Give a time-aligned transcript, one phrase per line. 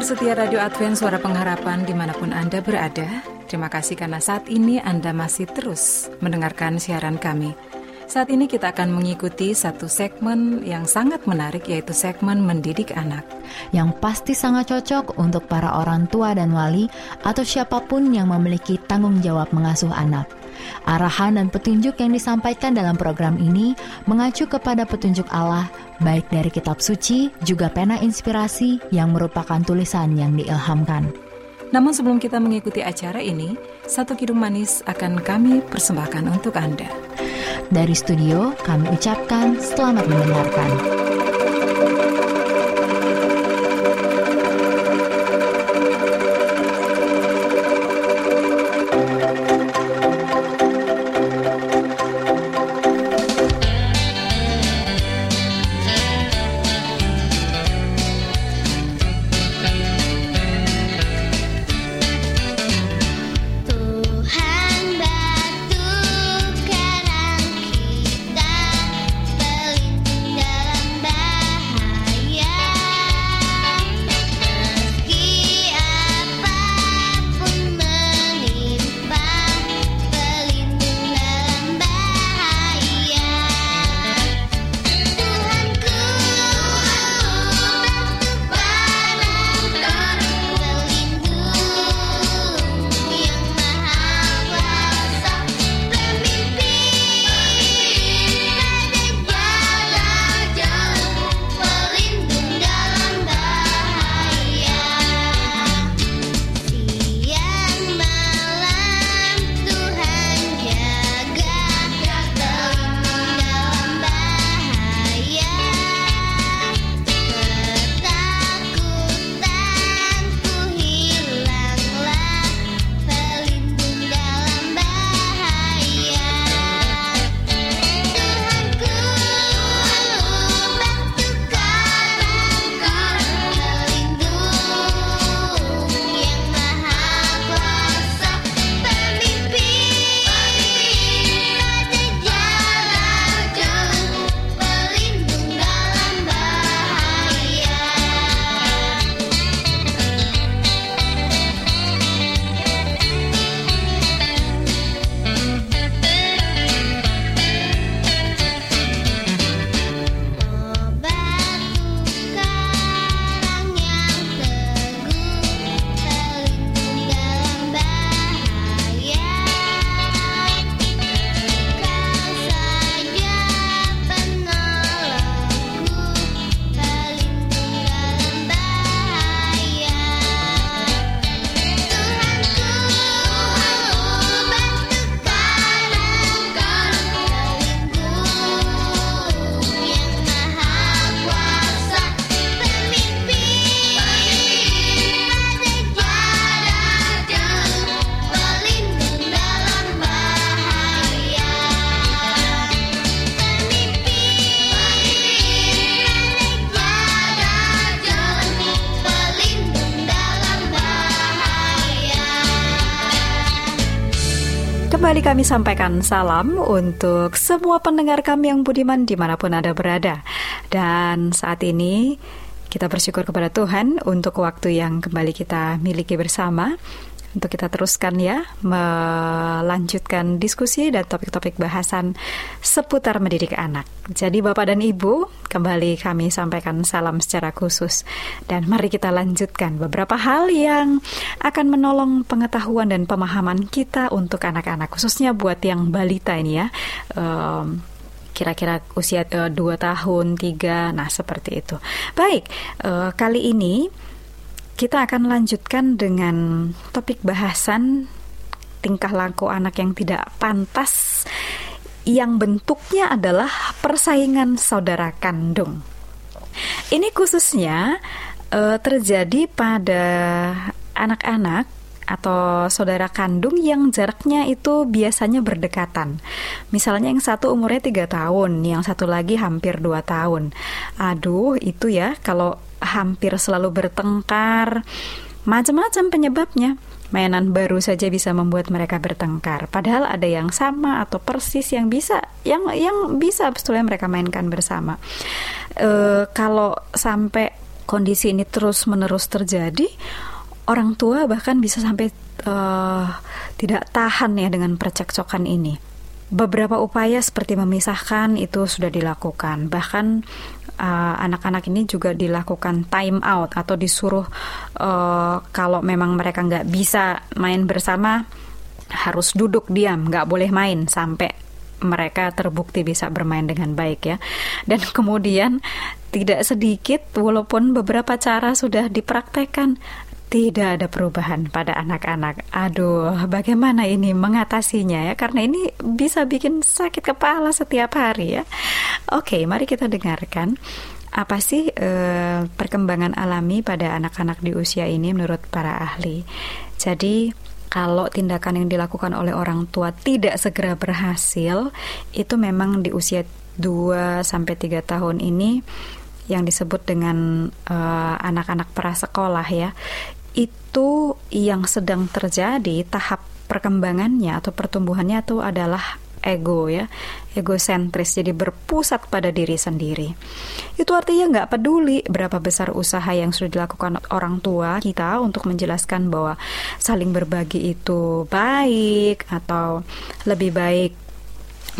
[0.00, 4.48] Pendengar setia Radio Advent Suara Pengharapan di mana pun Anda berada, terima kasih karena saat
[4.48, 7.52] ini Anda masih terus mendengarkan siaran kami.
[8.08, 13.28] Saat ini kita akan mengikuti satu segmen yang sangat menarik yaitu segmen mendidik anak.
[13.76, 16.88] Yang pasti sangat cocok untuk para orang tua dan wali
[17.20, 20.24] atau siapa pun yang memiliki tanggung jawab mengasuh anak.
[20.88, 23.76] Arahan dan petunjuk yang disampaikan dalam program ini
[24.08, 25.68] mengacu kepada petunjuk Allah,
[26.00, 31.12] baik dari kitab suci juga pena inspirasi yang merupakan tulisan yang diilhamkan.
[31.70, 33.54] Namun sebelum kita mengikuti acara ini,
[33.86, 36.90] satu kidung manis akan kami persembahkan untuk Anda.
[37.70, 40.70] Dari studio, kami ucapkan selamat mendengarkan.
[215.00, 220.20] Kembali kami sampaikan salam untuk semua pendengar kami yang budiman di mana pun Anda berada.
[220.68, 222.20] Dan saat ini
[222.68, 226.76] kita bersyukur kepada Tuhan untuk waktu yang kembali kita miliki bersama.
[227.34, 232.18] Untuk kita teruskan ya melanjutkan diskusi dan topik-topik bahasan
[232.58, 233.86] seputar mendidik anak.
[234.10, 238.02] Jadi Bapak dan Ibu, kembali kami sampaikan salam secara khusus
[238.50, 240.98] dan mari kita lanjutkan beberapa hal yang
[241.38, 246.66] akan menolong pengetahuan dan pemahaman kita untuk anak-anak khususnya buat yang balita ini ya.
[247.14, 247.78] Em,
[248.34, 251.76] kira-kira usia 2 tahun, 3, nah seperti itu.
[252.16, 252.48] Baik,
[252.80, 253.84] eh, kali ini
[254.80, 256.36] kita akan lanjutkan dengan
[256.96, 258.08] topik bahasan
[258.80, 261.28] tingkah laku anak yang tidak pantas
[262.08, 265.84] yang bentuknya adalah persaingan saudara kandung.
[266.88, 268.00] Ini khususnya
[268.48, 270.04] eh, terjadi pada
[270.96, 271.68] anak-anak
[272.08, 276.24] atau saudara kandung yang jaraknya itu biasanya berdekatan.
[276.72, 280.56] Misalnya yang satu umurnya tiga tahun, yang satu lagi hampir dua tahun.
[280.96, 284.82] Aduh, itu ya kalau hampir selalu bertengkar,
[285.44, 286.70] macam-macam penyebabnya.
[287.10, 289.66] Mainan baru saja bisa membuat mereka bertengkar.
[289.66, 294.94] Padahal ada yang sama atau persis yang bisa, yang yang bisa sebetulnya mereka mainkan bersama.
[295.74, 297.50] Eh, kalau sampai
[297.90, 299.90] kondisi ini terus menerus terjadi,
[300.70, 302.14] orang tua bahkan bisa sampai
[302.46, 303.06] eh,
[303.58, 305.82] tidak tahan ya dengan percekcokan ini.
[306.30, 309.66] Beberapa upaya seperti memisahkan itu sudah dilakukan.
[309.66, 310.22] Bahkan
[310.80, 314.24] eh, anak-anak ini juga dilakukan time out atau disuruh
[314.80, 318.24] eh, kalau memang mereka nggak bisa main bersama
[318.90, 321.30] harus duduk diam, nggak boleh main sampai
[321.80, 324.16] mereka terbukti bisa bermain dengan baik ya.
[324.68, 325.64] Dan kemudian
[326.10, 329.78] tidak sedikit walaupun beberapa cara sudah dipraktekkan
[330.30, 332.46] tidak ada perubahan pada anak-anak.
[332.54, 335.14] Aduh, bagaimana ini mengatasinya ya?
[335.18, 338.46] Karena ini bisa bikin sakit kepala setiap hari ya.
[339.10, 340.54] Oke, mari kita dengarkan
[341.10, 346.22] apa sih eh, perkembangan alami pada anak-anak di usia ini menurut para ahli.
[346.78, 347.34] Jadi
[347.66, 351.74] kalau tindakan yang dilakukan oleh orang tua tidak segera berhasil,
[352.14, 353.26] itu memang di usia
[353.58, 355.58] 2 sampai 3 tahun ini
[356.30, 359.74] yang disebut dengan eh, anak-anak prasekolah ya
[360.34, 366.86] itu yang sedang terjadi tahap perkembangannya atau pertumbuhannya itu adalah ego ya
[367.32, 370.12] egosentris jadi berpusat pada diri sendiri
[370.76, 376.12] itu artinya nggak peduli berapa besar usaha yang sudah dilakukan orang tua kita untuk menjelaskan
[376.12, 376.36] bahwa
[376.76, 379.80] saling berbagi itu baik atau
[380.28, 380.92] lebih baik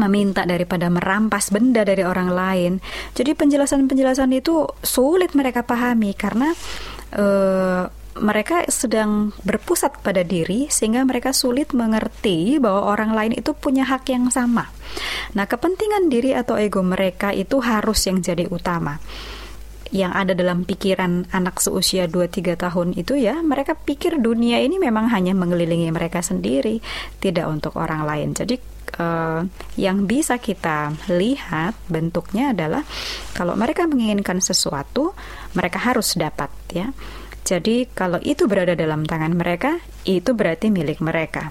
[0.00, 2.72] meminta daripada merampas benda dari orang lain.
[3.12, 6.54] Jadi penjelasan-penjelasan itu sulit mereka pahami karena
[7.12, 7.84] eh,
[8.18, 14.10] mereka sedang berpusat pada diri sehingga mereka sulit mengerti bahwa orang lain itu punya hak
[14.10, 14.66] yang sama.
[15.38, 18.98] Nah, kepentingan diri atau ego mereka itu harus yang jadi utama.
[19.90, 25.10] Yang ada dalam pikiran anak seusia 2-3 tahun itu ya, mereka pikir dunia ini memang
[25.10, 26.78] hanya mengelilingi mereka sendiri,
[27.18, 28.30] tidak untuk orang lain.
[28.34, 28.54] Jadi
[28.98, 29.40] eh,
[29.78, 32.86] yang bisa kita lihat bentuknya adalah
[33.34, 35.14] kalau mereka menginginkan sesuatu,
[35.58, 36.90] mereka harus dapat ya.
[37.50, 41.50] Jadi kalau itu berada dalam tangan mereka, itu berarti milik mereka.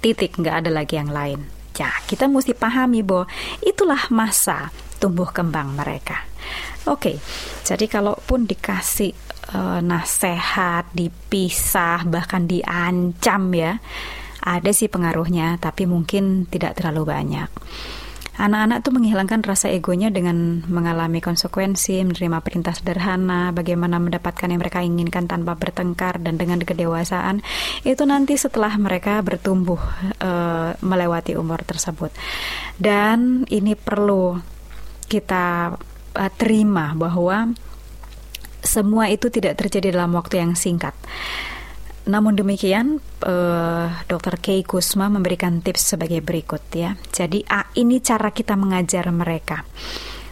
[0.00, 1.44] Titik, nggak ada lagi yang lain.
[1.76, 3.28] Ya, kita mesti pahami bahwa
[3.60, 6.24] itulah masa tumbuh kembang mereka.
[6.88, 7.20] Oke,
[7.68, 9.12] jadi kalaupun dikasih
[9.52, 13.76] eh, nasihat, dipisah, bahkan diancam ya,
[14.40, 17.48] ada sih pengaruhnya, tapi mungkin tidak terlalu banyak.
[18.34, 24.82] Anak-anak tuh menghilangkan rasa egonya dengan mengalami konsekuensi, menerima perintah sederhana, bagaimana mendapatkan yang mereka
[24.82, 27.46] inginkan tanpa bertengkar dan dengan kedewasaan
[27.86, 29.78] itu nanti setelah mereka bertumbuh
[30.18, 32.10] eh, melewati umur tersebut.
[32.74, 34.34] Dan ini perlu
[35.06, 35.78] kita
[36.18, 37.54] eh, terima bahwa
[38.64, 40.96] semua itu tidak terjadi dalam waktu yang singkat.
[42.04, 44.36] Namun demikian, eh, Dr.
[44.36, 47.00] Kei Kusma memberikan tips sebagai berikut ya.
[47.08, 49.64] Jadi ah, ini cara kita mengajar mereka.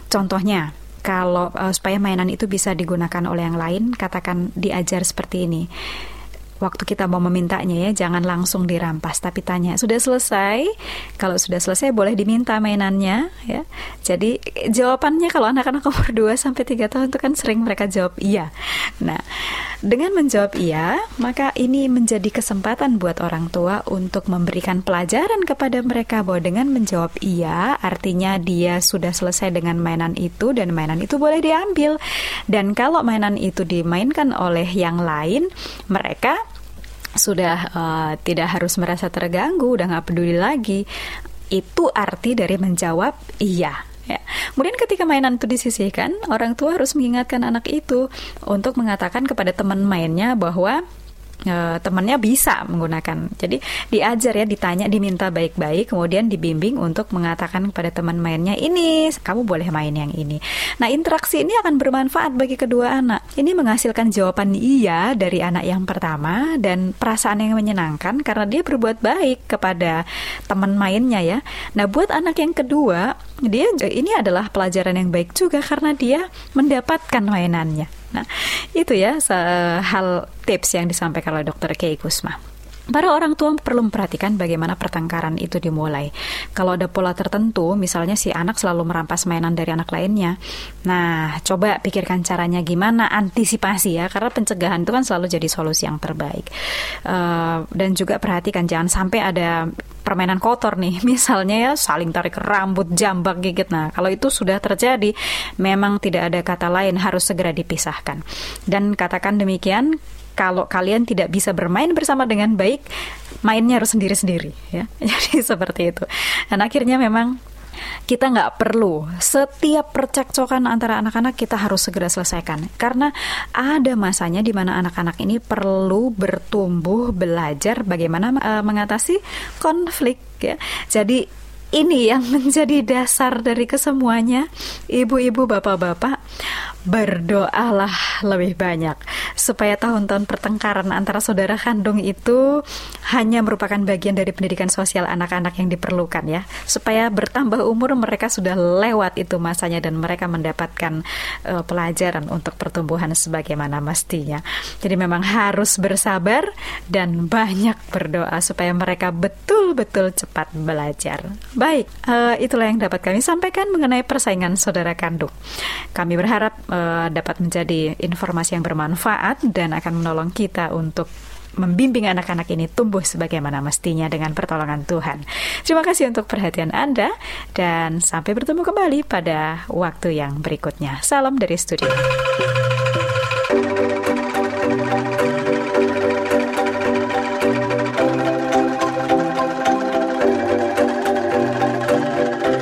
[0.05, 5.65] Contohnya, kalau eh, supaya mainan itu bisa digunakan oleh yang lain, katakan diajar seperti ini.
[6.63, 10.63] Waktu kita mau memintanya ya, jangan langsung dirampas, tapi tanya sudah selesai.
[11.19, 13.67] Kalau sudah selesai, boleh diminta mainannya ya.
[13.99, 14.39] Jadi
[14.71, 18.55] jawabannya kalau anak-anak umur 2 sampai 3 tahun itu kan sering mereka jawab iya.
[19.03, 19.19] Nah,
[19.83, 26.23] dengan menjawab iya, maka ini menjadi kesempatan buat orang tua untuk memberikan pelajaran kepada mereka
[26.23, 31.43] bahwa dengan menjawab iya, artinya dia sudah selesai dengan mainan itu dan mainan itu boleh
[31.43, 31.99] diambil.
[32.47, 35.51] Dan kalau mainan itu dimainkan oleh yang lain,
[35.91, 36.39] mereka
[37.13, 40.83] sudah eh, tidak harus merasa terganggu, udah nggak peduli lagi.
[41.49, 43.93] Itu arti dari menjawab iya.
[44.03, 44.19] Ya.
[44.51, 48.11] Kemudian ketika mainan itu disisihkan, orang tua harus mengingatkan anak itu
[48.43, 50.83] untuk mengatakan kepada teman mainnya bahwa
[51.45, 53.31] eh, temannya bisa menggunakan.
[53.37, 53.57] Jadi
[53.91, 59.69] diajar ya, ditanya, diminta baik-baik, kemudian dibimbing untuk mengatakan kepada teman mainnya ini kamu boleh
[59.69, 60.39] main yang ini.
[60.79, 63.23] Nah interaksi ini akan bermanfaat bagi kedua anak.
[63.37, 69.03] Ini menghasilkan jawaban iya dari anak yang pertama dan perasaan yang menyenangkan karena dia berbuat
[69.03, 70.07] baik kepada
[70.47, 71.39] teman mainnya ya.
[71.77, 77.23] Nah buat anak yang kedua dia ini adalah pelajaran yang baik juga karena dia mendapatkan
[77.23, 78.02] mainannya.
[78.13, 78.25] Nah,
[78.77, 79.17] itu ya
[79.81, 81.73] hal tips yang disampaikan oleh Dr.
[81.73, 82.52] Kei Kusma.
[82.83, 86.11] Para orang tua perlu memperhatikan bagaimana pertengkaran itu dimulai.
[86.51, 90.35] Kalau ada pola tertentu, misalnya si anak selalu merampas mainan dari anak lainnya.
[90.83, 95.95] Nah, coba pikirkan caranya gimana antisipasi ya, karena pencegahan itu kan selalu jadi solusi yang
[95.95, 96.43] terbaik.
[97.07, 99.63] Eh, dan juga perhatikan jangan sampai ada
[100.03, 103.71] permainan kotor nih, misalnya ya saling tarik rambut, jambak, gigit.
[103.71, 105.15] Nah, kalau itu sudah terjadi,
[105.55, 108.19] memang tidak ada kata lain harus segera dipisahkan.
[108.67, 109.95] Dan katakan demikian,
[110.33, 112.81] kalau kalian tidak bisa bermain bersama dengan baik,
[113.45, 114.89] mainnya harus sendiri-sendiri ya.
[115.09, 116.03] Jadi seperti itu.
[116.49, 117.37] Dan akhirnya memang
[118.03, 123.09] kita nggak perlu setiap percekcokan antara anak-anak kita harus segera selesaikan karena
[123.55, 129.17] ada masanya di mana anak-anak ini perlu bertumbuh belajar bagaimana eh, mengatasi
[129.57, 130.55] konflik ya
[130.91, 131.25] jadi
[131.73, 134.47] ini yang menjadi dasar dari kesemuanya
[134.85, 136.21] ibu-ibu bapak-bapak
[136.83, 138.95] berdoalah lebih banyak.
[139.33, 142.61] Supaya tahun-tahun pertengkaran antara saudara kandung itu
[143.15, 146.41] hanya merupakan bagian dari pendidikan sosial anak-anak yang diperlukan ya.
[146.67, 151.03] Supaya bertambah umur mereka sudah lewat itu masanya dan mereka mendapatkan
[151.47, 154.43] eh, pelajaran untuk pertumbuhan sebagaimana mestinya.
[154.83, 156.43] Jadi memang harus bersabar
[156.91, 161.31] dan banyak berdoa supaya mereka betul-betul cepat belajar.
[161.55, 165.31] Baik eh, itulah yang dapat kami sampaikan mengenai persaingan saudara kandung.
[165.95, 171.05] Kami berharap eh, dapat menjadi informasi yang bermanfaat dan akan menolong kita untuk
[171.53, 175.21] membimbing anak-anak ini tumbuh sebagaimana mestinya dengan pertolongan Tuhan.
[175.61, 177.13] Terima kasih untuk perhatian Anda
[177.53, 181.01] dan sampai bertemu kembali pada waktu yang berikutnya.
[181.05, 181.89] Salam dari studio.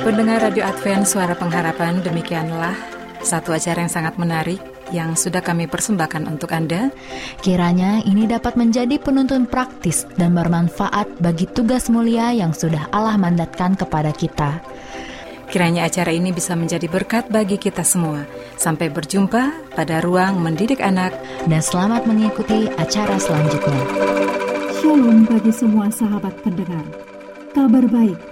[0.02, 4.60] Pendengar Radio Advent Suara Pengharapan, demikianlah satu acara yang sangat menarik
[4.92, 6.92] yang sudah kami persembahkan untuk Anda.
[7.40, 13.78] Kiranya ini dapat menjadi penuntun praktis dan bermanfaat bagi tugas mulia yang sudah Allah mandatkan
[13.78, 14.60] kepada kita.
[15.52, 18.24] Kiranya acara ini bisa menjadi berkat bagi kita semua.
[18.56, 21.12] Sampai berjumpa pada ruang mendidik anak
[21.44, 23.82] Dan selamat mengikuti acara selanjutnya.
[24.80, 26.88] Shalom bagi semua sahabat pendengar.
[27.52, 28.31] Kabar baik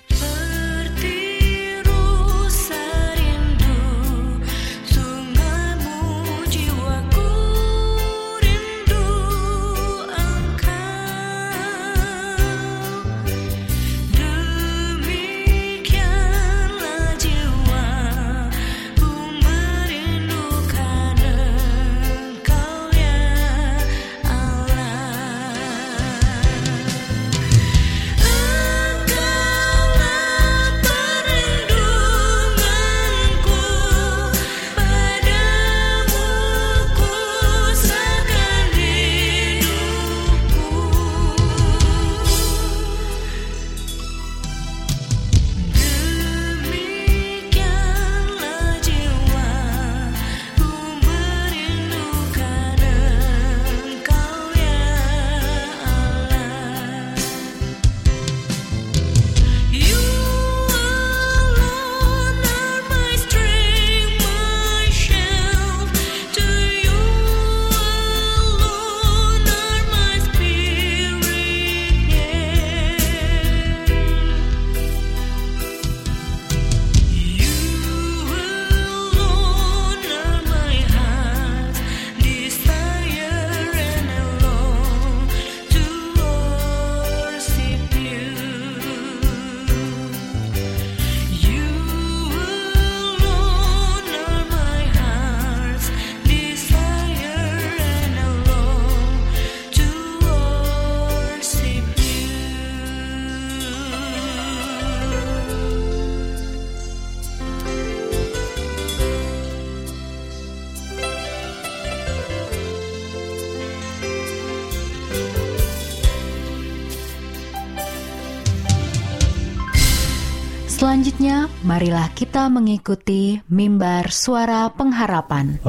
[120.81, 125.61] Selanjutnya, marilah kita mengikuti mimbar suara pengharapan.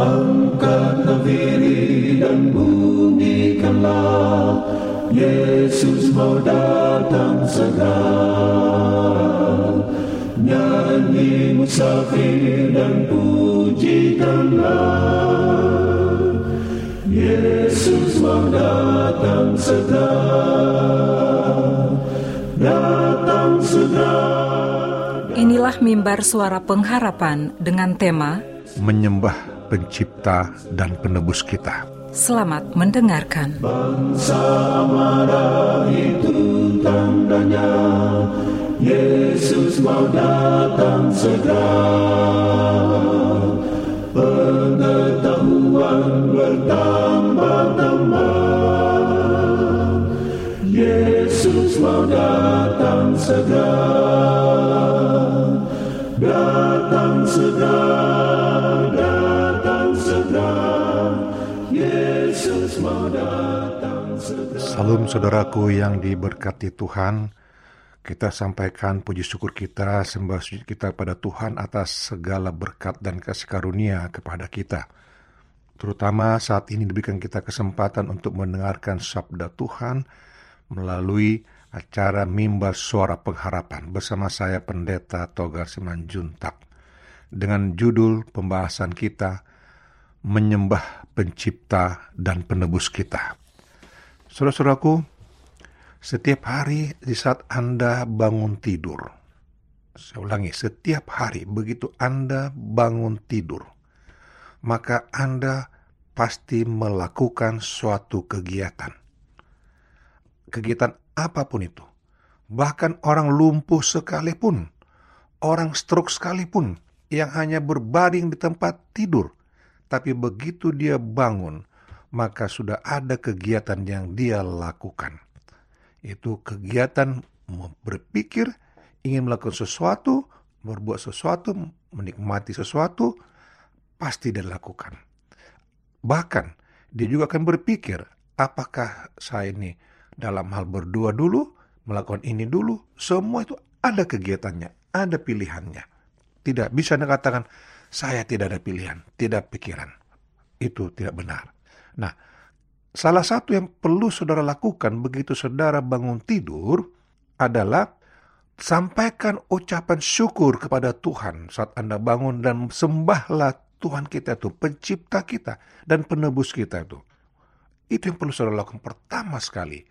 [5.12, 8.00] Yesus mau datang segera.
[10.40, 14.64] Nyanyi musafir dan pujikanlah
[17.04, 20.24] Yesus mau datang segera.
[22.56, 24.51] Datang segera
[25.42, 28.38] Inilah mimbar suara pengharapan dengan tema
[28.78, 31.82] menyembah pencipta dan penebus kita.
[32.14, 33.58] Selamat mendengarkan.
[34.14, 37.74] Samara itu tandanya
[38.78, 41.74] Yesus mau datang segera
[44.14, 48.30] Pengetahuan bertambah-tambah
[50.70, 54.01] Yesus mau datang segera
[64.62, 67.34] Salam saudaraku yang diberkati Tuhan.
[67.98, 73.50] Kita sampaikan puji syukur kita, sembah sujud kita pada Tuhan atas segala berkat dan kasih
[73.50, 74.86] karunia kepada kita.
[75.74, 80.06] Terutama saat ini diberikan kita kesempatan untuk mendengarkan sabda Tuhan
[80.70, 81.42] melalui
[81.74, 86.71] acara Mimbar Suara Pengharapan bersama saya Pendeta Togar Simanjuntak
[87.32, 89.40] dengan judul pembahasan kita
[90.28, 93.40] menyembah pencipta dan penebus kita.
[94.28, 95.00] Saudara-saudaraku,
[95.98, 99.00] setiap hari di saat Anda bangun tidur,
[99.96, 103.64] saya ulangi, setiap hari begitu Anda bangun tidur,
[104.64, 105.68] maka Anda
[106.12, 108.92] pasti melakukan suatu kegiatan.
[110.52, 111.84] Kegiatan apa pun itu.
[112.52, 114.68] Bahkan orang lumpuh sekalipun,
[115.40, 116.81] orang stroke sekalipun,
[117.12, 119.36] yang hanya berbaring di tempat tidur,
[119.92, 121.68] tapi begitu dia bangun,
[122.08, 125.20] maka sudah ada kegiatan yang dia lakukan.
[126.00, 127.20] Itu kegiatan
[127.84, 128.48] berpikir,
[129.04, 130.24] ingin melakukan sesuatu,
[130.64, 131.52] berbuat sesuatu,
[131.92, 133.12] menikmati sesuatu,
[134.00, 134.96] pasti dia lakukan.
[136.00, 136.46] Bahkan
[136.96, 138.00] dia juga akan berpikir,
[138.40, 139.76] apakah saya ini
[140.16, 141.52] dalam hal berdua dulu,
[141.84, 143.52] melakukan ini dulu, semua itu
[143.84, 145.91] ada kegiatannya, ada pilihannya.
[146.42, 147.46] Tidak bisa Anda katakan,
[147.92, 149.90] saya tidak ada pilihan, tidak pikiran.
[150.58, 151.54] Itu tidak benar.
[151.98, 152.12] Nah,
[152.90, 156.88] salah satu yang perlu saudara lakukan begitu saudara bangun tidur
[157.38, 157.94] adalah
[158.56, 165.58] sampaikan ucapan syukur kepada Tuhan saat Anda bangun dan sembahlah Tuhan kita itu, pencipta kita
[165.82, 167.02] dan penebus kita itu.
[167.90, 169.82] Itu yang perlu saudara lakukan pertama sekali.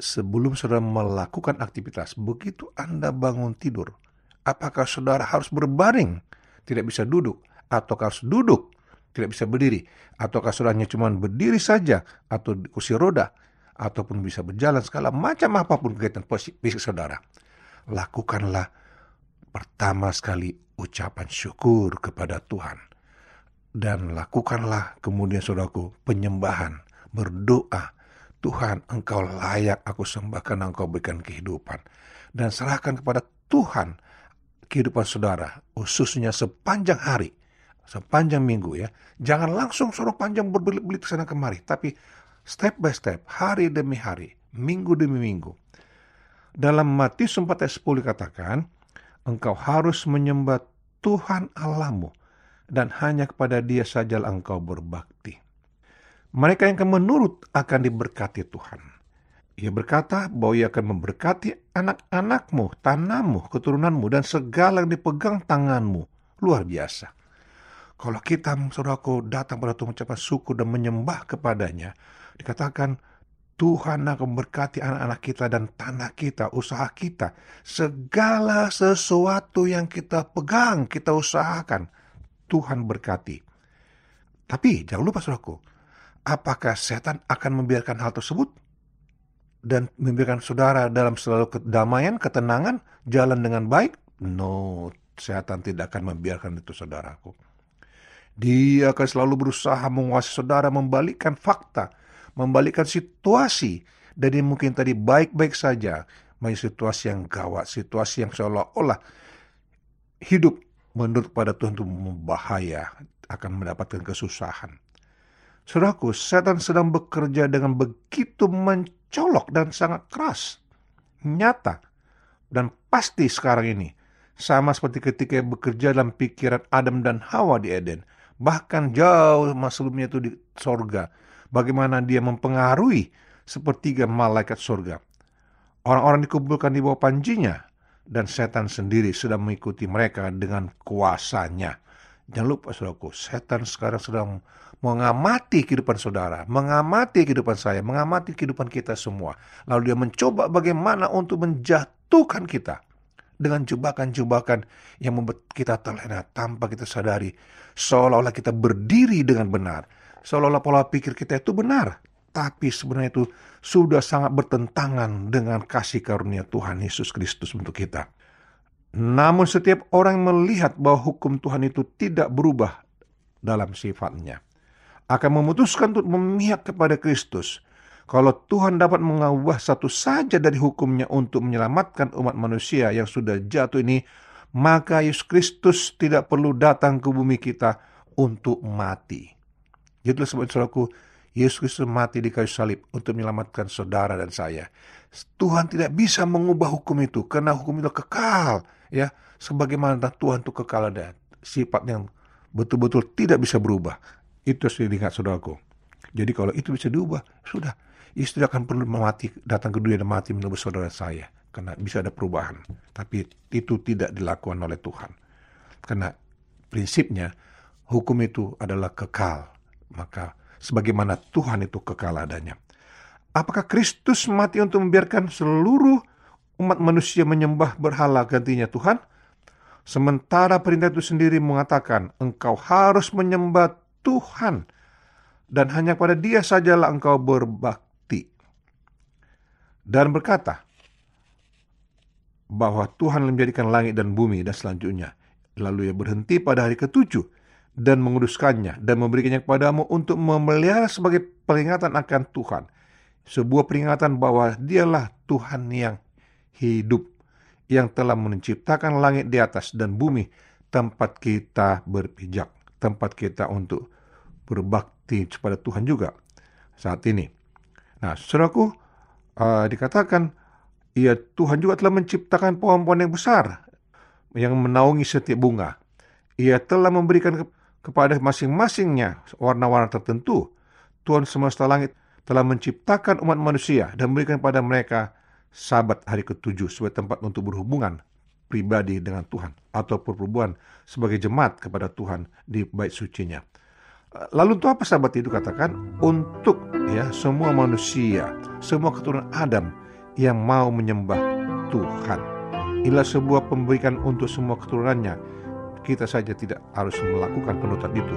[0.00, 3.96] Sebelum saudara melakukan aktivitas, begitu Anda bangun tidur,
[4.50, 6.18] apakah saudara harus berbaring,
[6.66, 8.74] tidak bisa duduk, atau harus duduk,
[9.14, 9.86] tidak bisa berdiri,
[10.18, 13.30] ataukah saudaranya cuma berdiri saja, atau di kursi roda,
[13.78, 16.26] ataupun bisa berjalan segala macam apa pun kegiatan
[16.60, 17.16] fisik saudara.
[17.88, 18.68] Lakukanlah
[19.50, 22.76] pertama sekali ucapan syukur kepada Tuhan.
[23.70, 26.82] Dan lakukanlah kemudian saudaraku penyembahan,
[27.14, 27.96] berdoa.
[28.40, 31.76] Tuhan engkau layak aku sembah karena engkau berikan kehidupan.
[32.32, 33.20] Dan serahkan kepada
[33.52, 34.00] Tuhan
[34.70, 37.34] kehidupan saudara, khususnya sepanjang hari,
[37.90, 38.88] sepanjang minggu ya.
[39.18, 41.90] Jangan langsung suruh panjang berbelit-belit sana kemari, tapi
[42.46, 45.50] step by step, hari demi hari, minggu demi minggu.
[46.54, 48.56] Dalam Matius 4 ayat 10 dikatakan,
[49.26, 50.62] engkau harus menyembah
[51.02, 52.14] Tuhan Allahmu
[52.70, 55.34] dan hanya kepada dia sajalah engkau berbakti.
[56.30, 58.99] Mereka yang akan menurut akan diberkati Tuhan.
[59.60, 66.08] Ia berkata bahwa ia akan memberkati anak-anakmu, tanahmu, keturunanmu, dan segala yang dipegang tanganmu.
[66.40, 67.12] Luar biasa.
[68.00, 71.92] Kalau kita, saudaraku, datang pada Tuhan mengucapkan syukur dan menyembah kepadanya,
[72.40, 72.96] dikatakan
[73.60, 77.36] Tuhan akan memberkati anak-anak kita dan tanah kita, usaha kita.
[77.60, 81.92] Segala sesuatu yang kita pegang, kita usahakan.
[82.48, 83.36] Tuhan berkati.
[84.48, 85.60] Tapi jangan lupa saudaraku,
[86.24, 88.48] apakah setan akan membiarkan hal tersebut?
[89.60, 94.00] Dan membiarkan saudara dalam selalu kedamaian, ketenangan, jalan dengan baik?
[94.24, 94.88] No,
[95.20, 97.36] setan tidak akan membiarkan itu saudaraku.
[98.40, 101.92] Dia akan selalu berusaha menguasai saudara, membalikkan fakta,
[102.32, 103.84] membalikkan situasi
[104.16, 106.08] dari mungkin tadi baik-baik saja
[106.40, 108.96] menjadi situasi yang gawat, situasi yang seolah-olah
[110.24, 110.56] hidup
[110.96, 112.88] menurut pada Tuhan itu membahaya,
[113.28, 114.72] akan mendapatkan kesusahan.
[115.68, 118.48] Saudaraku, setan sedang bekerja dengan begitu
[119.10, 120.62] mencolok dan sangat keras,
[121.26, 121.82] nyata,
[122.46, 123.90] dan pasti sekarang ini
[124.40, 128.00] Sama seperti ketika bekerja dalam pikiran Adam dan Hawa di Eden.
[128.40, 131.12] Bahkan jauh sebelumnya itu di sorga.
[131.52, 133.12] Bagaimana dia mempengaruhi
[133.44, 134.96] sepertiga malaikat sorga.
[135.84, 137.68] Orang-orang dikumpulkan di bawah panjinya.
[138.00, 141.76] Dan setan sendiri sudah mengikuti mereka dengan kuasanya.
[142.30, 144.28] Jangan lupa saudaraku, setan sekarang sedang
[144.80, 149.34] mengamati kehidupan saudara, mengamati kehidupan saya, mengamati kehidupan kita semua.
[149.66, 152.80] Lalu dia mencoba bagaimana untuk menjatuhkan kita
[153.40, 154.62] dengan jebakan-jebakan
[155.02, 157.34] yang membuat kita terlena tanpa kita sadari.
[157.74, 159.90] Seolah-olah kita berdiri dengan benar.
[160.22, 161.98] Seolah-olah pola pikir kita itu benar.
[162.30, 163.24] Tapi sebenarnya itu
[163.58, 168.06] sudah sangat bertentangan dengan kasih karunia Tuhan Yesus Kristus untuk kita.
[168.90, 172.82] Namun setiap orang melihat bahwa hukum Tuhan itu tidak berubah
[173.38, 174.42] dalam sifatnya.
[175.06, 177.62] Akan memutuskan untuk memihak kepada Kristus.
[178.10, 183.78] Kalau Tuhan dapat mengubah satu saja dari hukumnya untuk menyelamatkan umat manusia yang sudah jatuh
[183.78, 184.02] ini,
[184.58, 187.78] maka Yesus Kristus tidak perlu datang ke bumi kita
[188.18, 189.30] untuk mati.
[190.02, 190.90] Itulah sebab saudaraku,
[191.30, 194.66] Yesus Kristus mati di kayu salib untuk menyelamatkan saudara dan saya.
[195.38, 199.10] Tuhan tidak bisa mengubah hukum itu karena hukum itu kekal, ya.
[199.40, 202.12] Sebagaimana Tuhan itu kekal ada sifat yang
[202.52, 203.96] betul-betul tidak bisa berubah.
[204.44, 205.56] Itu harus diingat saudaraku.
[206.12, 207.72] Jadi kalau itu bisa diubah, sudah.
[208.12, 211.30] Yesus tidak akan perlu mati, datang ke dunia dan mati menebus saudara saya.
[211.54, 212.58] Karena bisa ada perubahan.
[212.90, 215.10] Tapi itu tidak dilakukan oleh Tuhan.
[215.80, 216.10] Karena
[216.68, 217.30] prinsipnya
[217.86, 219.50] hukum itu adalah kekal.
[219.94, 222.58] Maka sebagaimana Tuhan itu kekal adanya.
[223.30, 226.02] Apakah Kristus mati untuk membiarkan seluruh
[226.60, 229.00] umat manusia menyembah berhala gantinya Tuhan?
[229.88, 234.68] Sementara perintah itu sendiri mengatakan, engkau harus menyembah Tuhan
[235.48, 238.28] dan hanya pada dia sajalah engkau berbakti.
[239.82, 240.62] Dan berkata
[242.50, 245.16] bahwa Tuhan menjadikan langit dan bumi dan selanjutnya.
[245.58, 247.26] Lalu ia berhenti pada hari ketujuh
[247.74, 252.62] dan menguduskannya dan memberikannya kepadamu untuk memelihara sebagai peringatan akan Tuhan.
[253.26, 255.98] Sebuah peringatan bahwa dialah Tuhan yang
[256.58, 257.06] hidup,
[257.70, 260.26] yang telah menciptakan langit di atas dan bumi,
[260.74, 262.50] tempat kita berpijak,
[262.82, 263.90] tempat kita untuk
[264.46, 266.10] berbakti kepada Tuhan juga
[266.74, 267.30] saat ini.
[268.02, 268.74] Nah, saudaraku,
[269.38, 270.34] uh, dikatakan,
[270.98, 273.70] ya Tuhan juga telah menciptakan pohon-pohon yang besar
[274.34, 275.78] yang menaungi setiap bunga.
[276.38, 277.44] Ia telah memberikan ke
[277.80, 280.52] kepada masing-masingnya warna-warna tertentu.
[281.04, 281.96] Tuhan semesta langit
[282.28, 285.16] telah menciptakan umat manusia dan memberikan kepada mereka
[285.50, 287.98] sabat hari ketujuh sebagai tempat untuk berhubungan
[288.50, 293.42] pribadi dengan Tuhan atau perhubungan sebagai jemaat kepada Tuhan di bait sucinya.
[294.34, 295.70] Lalu untuk apa sahabat itu katakan?
[296.02, 296.58] Untuk
[296.90, 299.70] ya semua manusia, semua keturunan Adam
[300.18, 301.18] yang mau menyembah
[301.70, 302.18] Tuhan.
[302.82, 305.14] Inilah sebuah pemberikan untuk semua keturunannya.
[305.86, 308.16] Kita saja tidak harus melakukan penutup itu.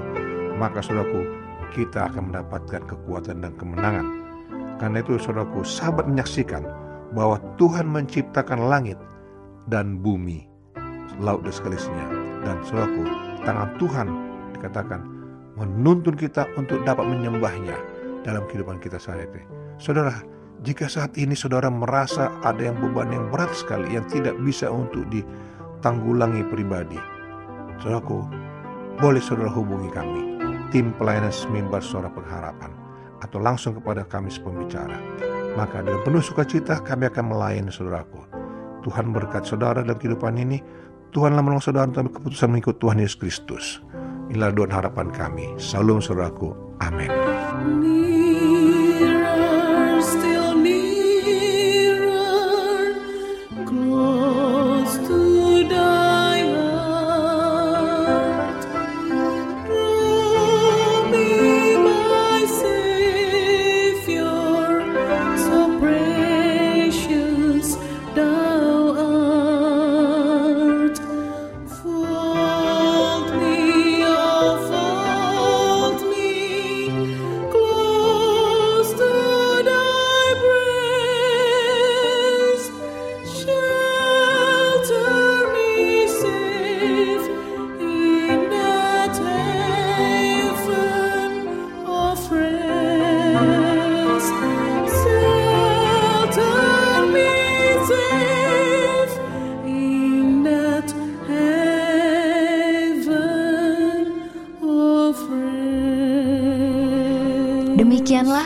[0.57, 1.29] Maka saudaraku,
[1.77, 4.07] kita akan mendapatkan kekuatan dan kemenangan.
[4.81, 6.65] Karena itu saudaraku, sahabat menyaksikan
[7.13, 8.97] bahwa Tuhan menciptakan langit
[9.69, 10.43] dan bumi,
[11.21, 12.07] laut dan sekelilingnya.
[12.43, 13.03] Dan saudaraku,
[13.47, 14.07] tangan Tuhan
[14.57, 15.01] dikatakan
[15.55, 17.77] menuntun kita untuk dapat menyembahnya
[18.25, 19.45] dalam kehidupan kita sehari-hari.
[19.77, 20.19] Saudara,
[20.65, 25.07] jika saat ini saudara merasa ada yang beban yang berat sekali yang tidak bisa untuk
[25.13, 26.99] ditanggulangi pribadi,
[27.79, 28.25] saudaraku,
[28.99, 30.21] boleh saudara hubungi kami,
[30.71, 32.71] tim pelayanan semimbar suara pengharapan,
[33.21, 34.99] atau langsung kepada kami pembicara.
[35.53, 38.25] Maka dengan penuh sukacita kami akan melayani saudaraku.
[38.83, 40.59] Tuhan berkat saudara dalam kehidupan ini.
[41.13, 43.65] Tuhanlah menolong saudara untuk keputusan mengikut Tuhan Yesus Kristus.
[44.33, 45.45] Inilah doa harapan kami.
[45.61, 46.57] Salam saudaraku.
[46.81, 47.13] Amin.
[50.03, 50.42] Still